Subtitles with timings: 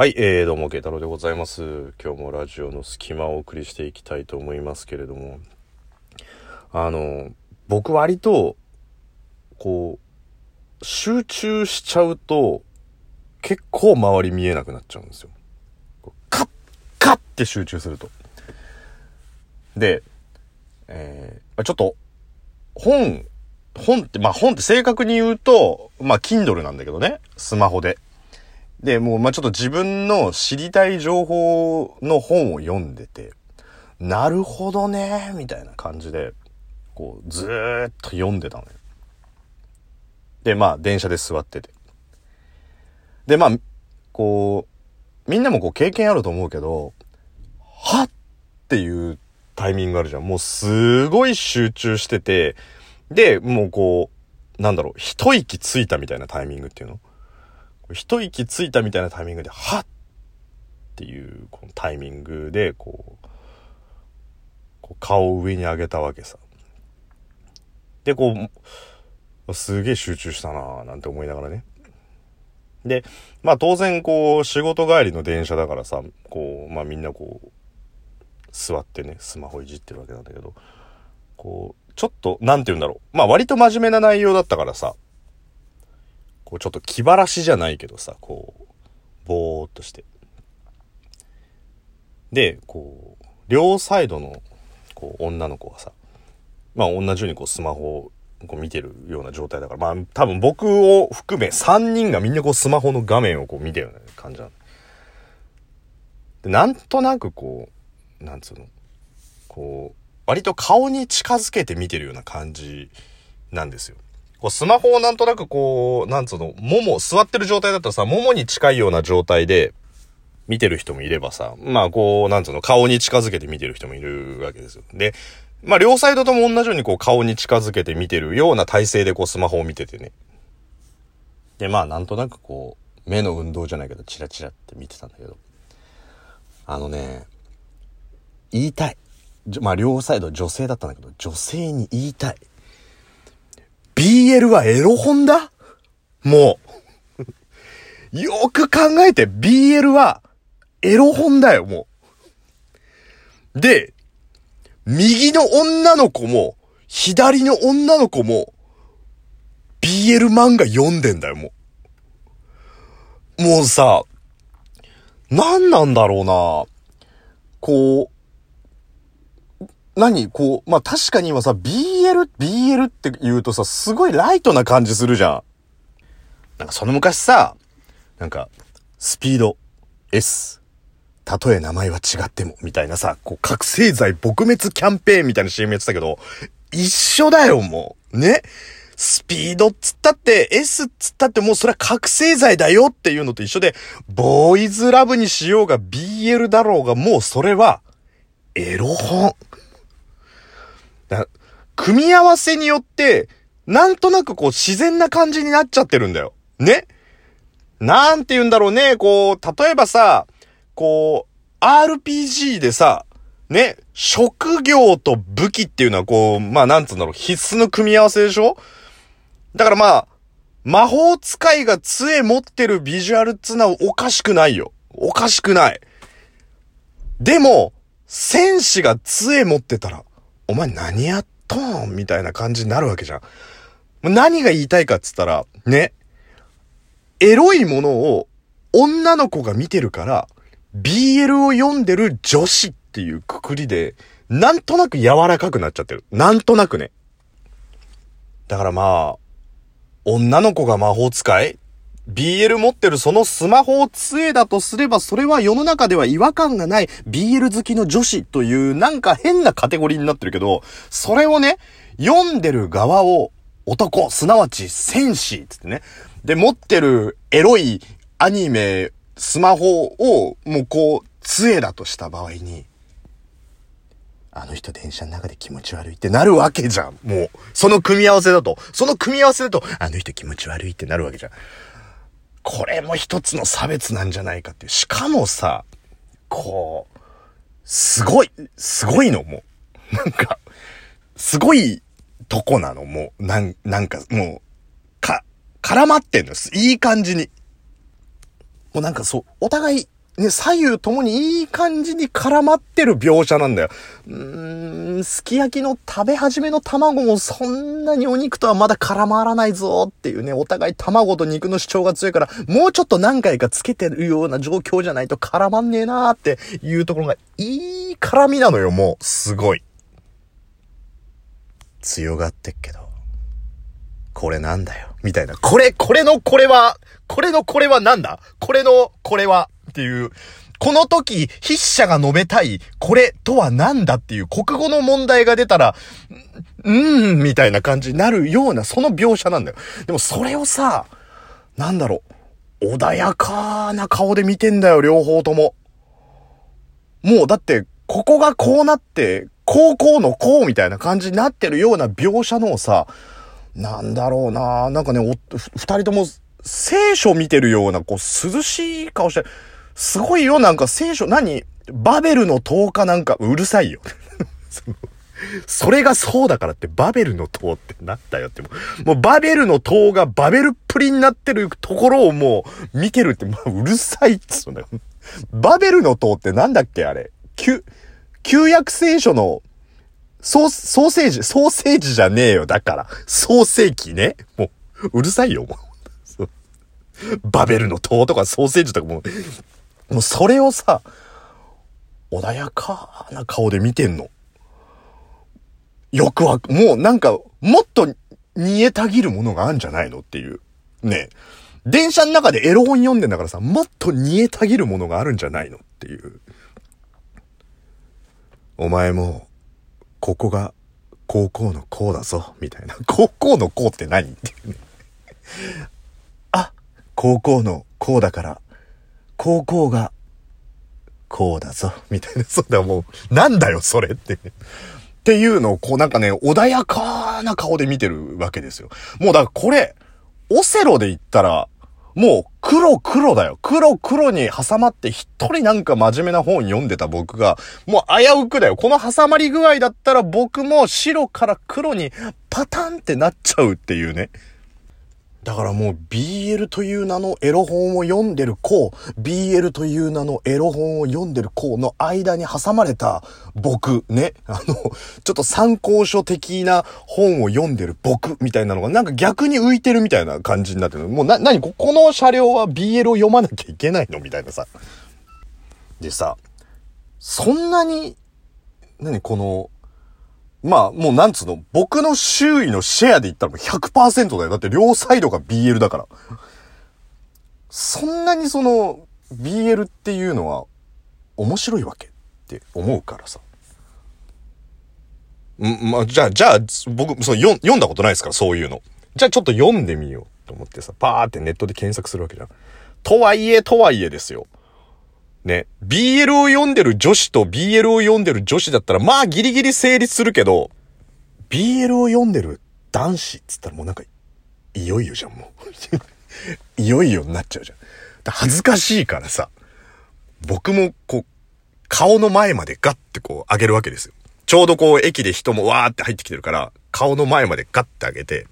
[0.00, 1.92] はい、えー、どうも、慶太郎でございます。
[2.02, 5.40] 今日もラジオの隙間をお送りしていきたいと思いますけれども、
[6.72, 7.28] あの、
[7.68, 8.56] 僕割と、
[9.58, 9.98] こ
[10.80, 12.62] う、集中しちゃうと、
[13.42, 15.28] 結構周り見えなくなっちゃうんですよ。
[16.30, 16.48] カッ、
[16.98, 18.08] カッって集中すると。
[19.76, 20.02] で、
[20.88, 21.94] えー、ちょっと、
[22.74, 23.26] 本、
[23.76, 27.98] 本って、まあ本って正確に言うと、まあ Kindle なんだけどね、スマホで。
[28.82, 33.32] で、もう、ま、ちょっと自分の知りたい情報の本を読んでて、
[33.98, 36.32] なるほどね、みたいな感じで、
[36.94, 38.70] こう、ずーっと読んでたのよ。
[40.44, 41.70] で、まあ、電車で座ってて。
[43.26, 43.50] で、まあ、
[44.12, 44.66] こ
[45.26, 46.94] う、みんなもこう経験あると思うけど、
[47.60, 48.12] はっっ
[48.70, 49.18] ていう
[49.56, 50.26] タイミングあるじゃん。
[50.26, 52.54] もうすごい集中してて、
[53.10, 54.10] で、もうこ
[54.56, 57.00] う、なんだろう、一息ついたみたいなタイミングっていうの
[57.94, 59.86] 一息ついたみたいなタイミングで、はっ
[61.00, 63.26] っていうこのタイミングで、こう、
[64.82, 66.36] こう顔を上に上げたわけさ。
[68.04, 68.34] で、こ
[69.48, 71.64] う、すげえ集中したなぁ、なんて思いながらね。
[72.84, 73.02] で、
[73.42, 77.48] まあ当然こう、仕事帰りの電車だからさ、こう、まあみんなこう、
[78.52, 80.52] 座ってね、スマホいじってるわけなんだけど、
[81.38, 83.16] こう、ちょっと、なんて言うんだろう。
[83.16, 84.96] まあ割と真面目な内容だったからさ、
[86.50, 88.64] こうちょっと気晴らしじゃないけどさ、こう、
[89.26, 90.04] ぼーっとして。
[92.32, 94.42] で、こう、両サイドの、
[94.94, 95.92] こう、女の子がさ、
[96.74, 98.12] まあ同じようにこうスマホを
[98.46, 104.50] こう見てるような状態だから、まあ多分僕を含め3人がみんなこうスマホの画面をこう見てるような感じなの。
[106.42, 107.68] で、なんとなくこ
[108.20, 108.66] う、なんつうの、
[109.48, 112.90] こう、割と顔に近づけて見てるような感じ
[113.50, 113.96] なんですよ。
[114.40, 119.74] こうスマホをなんとなくこう、なんつうの、もも、座ってる状態だとさ、ももに近いような状態で
[120.48, 124.82] 見てる人もいればさ、まあこう、なんつうの、顔に近づけて見てる人もいるわけですよ。
[124.94, 125.14] で、
[125.62, 130.10] まあ両サイドとも同じようにこう顔に近づけて見てるような体勢でこうスマホを見ててね。
[131.58, 135.36] で、まあなんとなくこう、目の運動じゃないけど、チラチラって見てたんだけど。
[136.66, 137.24] あのね、
[138.52, 138.96] 言いたい。
[139.60, 142.36] まあ両サイド女性だったんだけど、女性に言いたい。
[144.00, 145.52] BL はエロ本だ？
[146.22, 146.58] も
[148.12, 148.18] う。
[148.18, 150.22] よく考えて、BL は
[150.80, 151.86] エロ本だよ、も
[153.54, 153.60] う。
[153.60, 153.92] で、
[154.86, 156.56] 右の女の子も、
[156.88, 158.54] 左の女の子も、
[159.82, 161.52] BL 漫画読んでんだよ、も
[163.38, 163.42] う。
[163.42, 164.02] もうさ、
[165.28, 166.64] 何なんだろうな。
[167.60, 168.19] こう、
[169.96, 175.42] 何こう、まあ、確かに今さ、BL、BL って言うとさ、すごいライトな感じするじゃん。
[176.58, 177.56] なんかその昔さ、
[178.18, 178.48] なんか、
[178.98, 179.56] スピード
[180.12, 180.60] S。
[181.24, 186.18] たとえ名前は違っても、みたいなさ、こう、覚醒剤撲滅キャンペーンみたいな CM やってたけど、
[186.72, 188.18] 一緒だよ、もう。
[188.18, 188.42] ね？
[188.96, 193.74] スピードっつったって、S っつったってもうそれは覚醒剤だよっていうのと一緒で、
[194.08, 197.80] ボーイズラブにしようが BL だろうが、もうそれは、
[198.54, 199.34] エロ本。
[201.10, 201.26] だ
[201.76, 203.28] 組み合わせによって、
[203.66, 206.32] なんとなくこう自然な感じになっちゃってるんだよ。
[206.58, 206.86] ね？
[207.78, 210.26] なんて言うんだろうね、こう、例えばさ、
[210.74, 211.26] こ
[211.62, 213.06] う、RPG でさ、
[213.48, 218.56] ね、職業と武器っていうのはこう、まあなんつうんだろう、必須の組み合わせでしょ？
[219.56, 220.08] だからまあ、
[220.62, 224.72] 魔法使いが杖持ってるビジュアルっつうのはおかしくないよ。
[224.90, 225.80] おかしくない。
[227.18, 227.72] でも、
[228.06, 230.04] 戦士が杖持ってたら、
[230.50, 234.12] お前何やっとんみたいな感じになるわけじゃん。
[234.12, 235.92] 何が言いたいかっつったら、ね、
[237.20, 238.26] エロいものを
[238.72, 240.26] 女の子が見てるから、
[240.76, 243.94] BL を読んでる女子っていうくくりで、
[244.28, 246.02] なんとなく柔らかくなっちゃってる。
[246.10, 246.90] なんとなくね。
[248.48, 249.18] だからまあ、
[250.04, 251.58] 女の子が魔法使い
[252.14, 261.58] ?BL 持ってるそのスマホを杖だとすれば、それは世の中では違和感がない BL 好きの女子というなんか変なカテゴリーになってるけど、それをね、
[261.98, 263.32] 読んでる側を
[263.66, 265.82] 男、すなわち戦士つってね。
[266.24, 267.80] で、持ってるエロい
[268.18, 272.66] アニメ、スマホをもうこう、杖だとした場合に、
[274.32, 276.98] あの人電車の中で気持ち悪いってなるわけじゃん。
[277.04, 278.56] もう、その組み合わせだと。
[278.72, 281.32] その組み合わせだと、あの人気持ち悪いってなるわけじゃん。
[282.42, 284.70] これも一つの差別なんじゃないかっていう。
[284.70, 285.64] しかもさ、
[286.28, 286.98] こう、
[287.64, 289.42] すごい、すごいの、も
[289.92, 289.94] う。
[289.96, 290.38] なんか、
[291.16, 291.82] すごい
[292.28, 293.26] とこなの、もう。
[293.26, 295.24] なん、なんか、もう、か、
[295.62, 296.34] 絡まってんの。
[296.54, 297.28] いい感じに。
[298.72, 299.88] もうなんかそう、お互い、
[300.18, 303.68] ね、左右ともにいい感じに絡まってる描写なんだよ。
[304.06, 319.04] うーん、すき焼きの食べ始めの卵もそんなにお肉とはまだ絡まらないぞっていうね、お互い卵と肉の主張が強いから、もうちょっと何回かつけてるような状況じゃないと絡まんねえなーっていうところが、いい絡みなのよ、もう。
[319.04, 319.62] すごい。
[321.80, 322.80] 強がってっけど、
[324.12, 324.88] これなんだよ。
[325.02, 325.34] みたいな。
[325.38, 326.76] これ、これのこれは、
[327.06, 328.20] これのこれはなんだ？
[328.38, 330.10] これのこれはっていう、
[330.58, 335.74] この時、筆者が述べたい、これとは何だっていう国語の問題が出たら、
[336.64, 339.56] うーん、みたいな感じになるような、その描写なんだよ。
[339.86, 340.84] でもそれをさ、
[341.56, 342.02] なんだろ
[342.60, 345.54] う、穏やかな顔で見てんだよ、両方とも。
[347.02, 352.86] もうだって、ここがこうなって、高校のこうみたいな感じになってるような描写のさ、
[353.54, 355.00] なんだろうななんかね、
[355.30, 356.06] 二人とも
[356.42, 359.24] 聖書見てるような、こう、涼しい顔して、
[359.80, 361.42] すごいよ、なんか聖書、何？
[361.72, 363.80] バベルの塔かなんか、うるさいよ。
[365.46, 372.44] それがそうだからって、バベルの塔ってなったよって、もう、バベルの塔がバベルっぷりになってるところをも
[372.74, 374.68] う見てるって、もううるさいっつうんだよ。
[375.32, 377.10] バベルの塔ってなんだっけあれ？
[377.36, 377.64] 旧、
[378.22, 379.40] 旧約聖書の、
[380.20, 382.44] ソー、ソーセージ、ソーセージじゃねえよ。
[382.44, 382.86] だから。
[383.06, 384.16] 創世記ね。
[384.36, 384.50] も
[384.92, 385.56] う、うるさいよ、も
[386.18, 386.28] う。
[387.24, 389.02] バベルの塔とかソーセージとかもう、
[389.90, 390.82] もうそれをさ、
[392.10, 394.08] 穏やかな顔で見てんの。
[395.92, 397.94] よくわ、もうなんか、もっと
[398.36, 400.40] 煮えたぎるものがあるんじゃないのっていう。
[400.82, 401.08] ね
[401.66, 406.20] 電車の中でエロ本読んでんだからさ、もっと煮えたぎるものがあるんじゃないのっていう。
[408.56, 409.26] お前も、
[409.98, 410.54] ここが
[411.06, 412.76] 高校の校だぞ、みたいな。
[412.86, 414.56] 高校の校って何っていうね。
[417.00, 418.40] 高校のこうだから、
[419.22, 419.92] 高校が
[421.08, 422.24] こうだぞ、みたいな。
[422.24, 424.14] そうだ、もう、なんだよ、それって。
[424.14, 424.18] っ
[425.04, 428.70] ていうのを、こうなんかね、穏やかな顔で見てるわけですよ。
[428.98, 429.74] もうだからこれ、
[430.30, 431.48] オセロで言ったら、
[431.94, 433.38] もう黒黒だよ。
[433.42, 438.56] 黒黒に挟まって一人なんか真面目な本読んでた僕が、もう危うくだよ。
[438.56, 441.92] この挟まり具合だったら僕も白から黒に
[442.30, 444.08] パタンってなっちゃうっていうね。
[445.22, 453.02] だからもう BL という名のエロ本を読んでる子、BL という名のエロ本を読んでる子の間に挟まれた
[453.34, 454.14] 僕、ね。
[454.26, 460.88] あの、ちょっと参考書的な本を読んでる僕みたいなのがなんか逆に浮いてるみたいな感じになってる。
[460.88, 464.46] もうな、なにこの車両は BL を読まなきゃいけないのみたいなさ。
[465.80, 466.16] でさ、
[466.98, 467.94] そんなに、
[468.78, 469.50] 何この、
[470.42, 474.30] まあ、もうなんつうの、僕の周囲のシェアで言ったらもう100%だよ。
[474.30, 475.86] だって両サイドが BL だから。
[477.50, 480.44] そんなにその、BL っていうのは
[481.16, 481.90] 面白いわけっ
[482.28, 483.20] て思うからさ。
[485.40, 486.38] ん、まあ、じゃあ、じゃあ、
[486.70, 488.62] 僕、そう、読んだことないですから、そういうの。
[488.96, 492.28] じゃあちょっと読んでみようと思ってさ、パーってネットで検索するわけじゃん。
[492.82, 494.26] とはいえ、とはいえですよ。
[495.24, 500.50] ね、BL を読んでる女子と BL を読んでる女子だったら、まあギリギリ成立するけど、
[501.28, 502.40] BL を読んでる
[502.72, 503.82] 男子っつったらもうなんか、
[504.54, 505.50] いよいよじゃん、もう。
[506.60, 507.58] いよいよになっちゃうじゃん。
[508.06, 509.28] 恥ずかしいからさ、
[510.26, 511.04] 僕もこう、
[511.68, 513.94] 顔の前までガッてこう上げるわけですよ。
[514.26, 518.26] ちょうどこう駅で人もわーって入ってきてるから、顔の前までガッて上げて、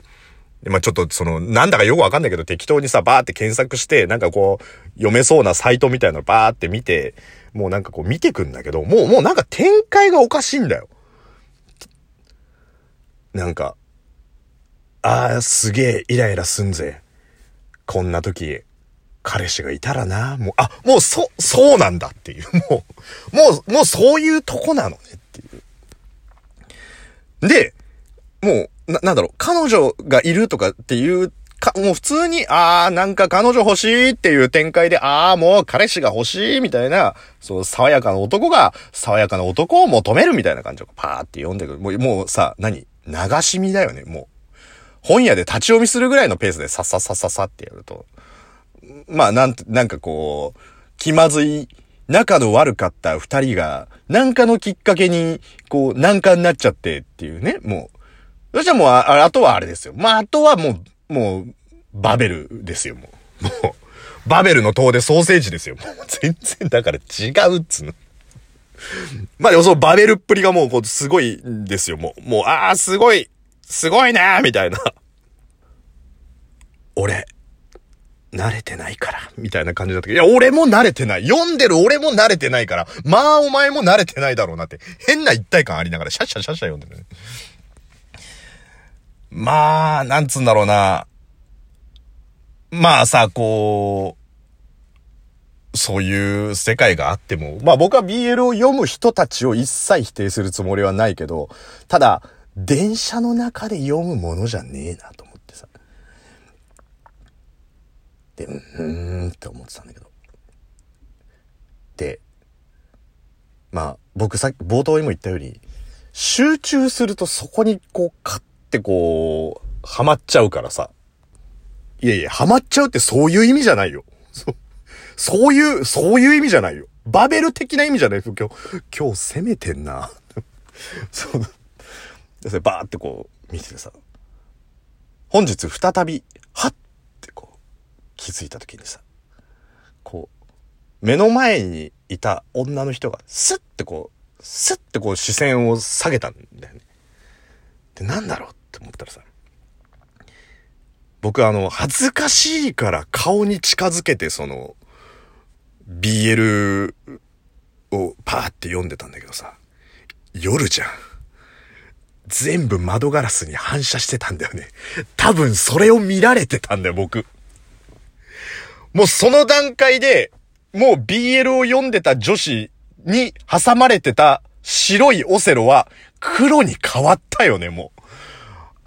[0.65, 7.15] まあちょっとその、なんだかよくわかんないけど適当にさ、バーって検索して、なんかこう、読めそうなサイトみたいなのバーって見て、
[7.53, 10.89] もうなんかこう見てくんだけど、もう、もうなんか展開がおかしいんだよ。
[13.33, 13.77] なんか、
[15.03, 17.03] ああ、すげえイライラすんぜ。
[17.87, 18.63] こんな時、
[19.23, 22.85] 彼氏がいたらな、もう、あ、もうそ、そうなんだっていう、 も
[23.33, 25.45] う、もう、もうそういうとこなのねってい
[27.45, 27.49] う。
[27.49, 27.75] で、
[28.43, 41.79] もう、な、なんだろう、彼女がいるとかっていうか、もう普通に、あー、なんか彼女欲しいっていう展開で、あー、もう彼氏が欲しいみたいな、そう、爽やかな男が、爽やかな男を求めるみたいな感じをパーって読んでくる。
[41.79, 44.27] もう、もうさ、何流し見だよね、もう。
[45.03, 48.07] 本屋で立ち読みするぐらいのペースでさっさっさっさっさってやると。
[49.07, 50.61] まあ、なんて、なんかこう、
[50.97, 51.69] 気まずい、
[52.09, 57.98] 仲の悪かった二人が、なんかのきっかけに、こう、難関になっちゃってっていうね、もう、
[58.59, 59.95] そしたらもう、あ、あとはあれですよ。
[59.97, 61.55] まあ、あとはもう、もう、
[61.95, 63.09] バベルですよ、も
[63.41, 63.45] う。
[63.45, 65.77] もう、バベルの塔でソーセージですよ。
[65.77, 67.95] もう全然、だから違うっつうの。
[69.39, 72.29] まあでもそのバベルっぷりがもう、こう、すごいんですよ、もう。
[72.29, 73.31] もう、ああ、すごい、
[73.63, 74.79] すごいなーみたいな。
[76.97, 77.27] 俺、
[78.33, 81.29] 慣れてないから、みたいな感じだったけど、いや、俺も慣れてない。
[81.29, 87.05] 読んでる俺も慣れてないから、まあお前も慣れてないだろうなって、変な一体感ありながら、シャッシャシャッシャ読んでるね。
[89.39, 91.07] まあ、なんつうんだろうな。
[92.73, 94.17] まあさ、こ
[95.73, 101.51] う、そういう世界があっても、まあ僕は BL を読む人たちを一切否定するつもりはないけど、
[101.87, 102.23] ただ、
[102.57, 105.69] 電車の中で読むものじゃねえなと思ってさ。
[108.35, 110.11] で、うーんって思ってたんだけど。
[111.97, 112.19] で、
[113.71, 115.61] まあ僕さっき冒頭にも言ったように、
[116.13, 118.13] 集中するとそこにこう、
[118.69, 120.91] ッてこう、ハマっちゃうからさ。
[122.01, 124.05] いやいや、ハマっちゃうってそういう意味じゃないよ。
[124.33, 124.55] そ
[125.17, 126.87] そういう、そういう意味じゃないよ。
[127.07, 128.55] バベル的な意味じゃない今日、
[128.97, 130.11] 今日攻めてんな。
[131.11, 131.43] そう。
[132.43, 133.91] で、それバーってこう、見ててさ。
[135.29, 136.23] 本日再び、
[136.53, 136.75] はっっ
[137.21, 137.59] てこう、
[138.17, 139.01] 気づいた時にさ。
[140.03, 140.29] こ
[141.03, 146.81] う、目の前にいた女の人が、スッてこう、スッてこう視線を下げたんだよね。
[147.97, 149.21] で、なんだろうって思ったらさ。
[151.21, 154.77] 僕あの、恥ずかしいから顔に近づけてその、
[155.89, 156.95] BL
[157.91, 159.55] をパーって読んでたんだけどさ、
[160.33, 160.89] 夜じゃん。
[162.29, 164.69] 全部窓ガラスに反射してたんだよね。
[165.17, 167.27] 多分それを見られてたんだよ、僕。
[168.93, 170.31] もうその段階で、
[170.75, 172.71] もう BL を読んでた女子
[173.05, 175.89] に挟まれてた白いオセロは
[176.21, 177.98] 黒に変わったよね、もう。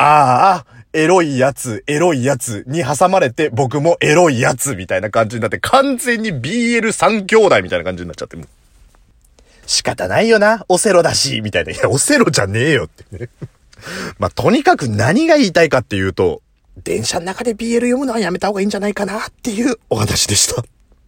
[0.03, 8.47] ああ、エロいやつ、エロいやつに挟まれて、僕もエロいやつみたいな感じになって、完全に BL3 兄弟みたいな感じになっちゃって、もう。
[9.67, 11.71] 仕方ないよな、オセロだし、みたいな。
[11.71, 13.29] いや、オセロじゃねえよってね。
[14.17, 16.41] まあ、とにかく何が言いたいかっていうと、
[16.83, 20.63] 電車の中で BL 読むのはやめた方がいいんじゃないかなっていうお話でした。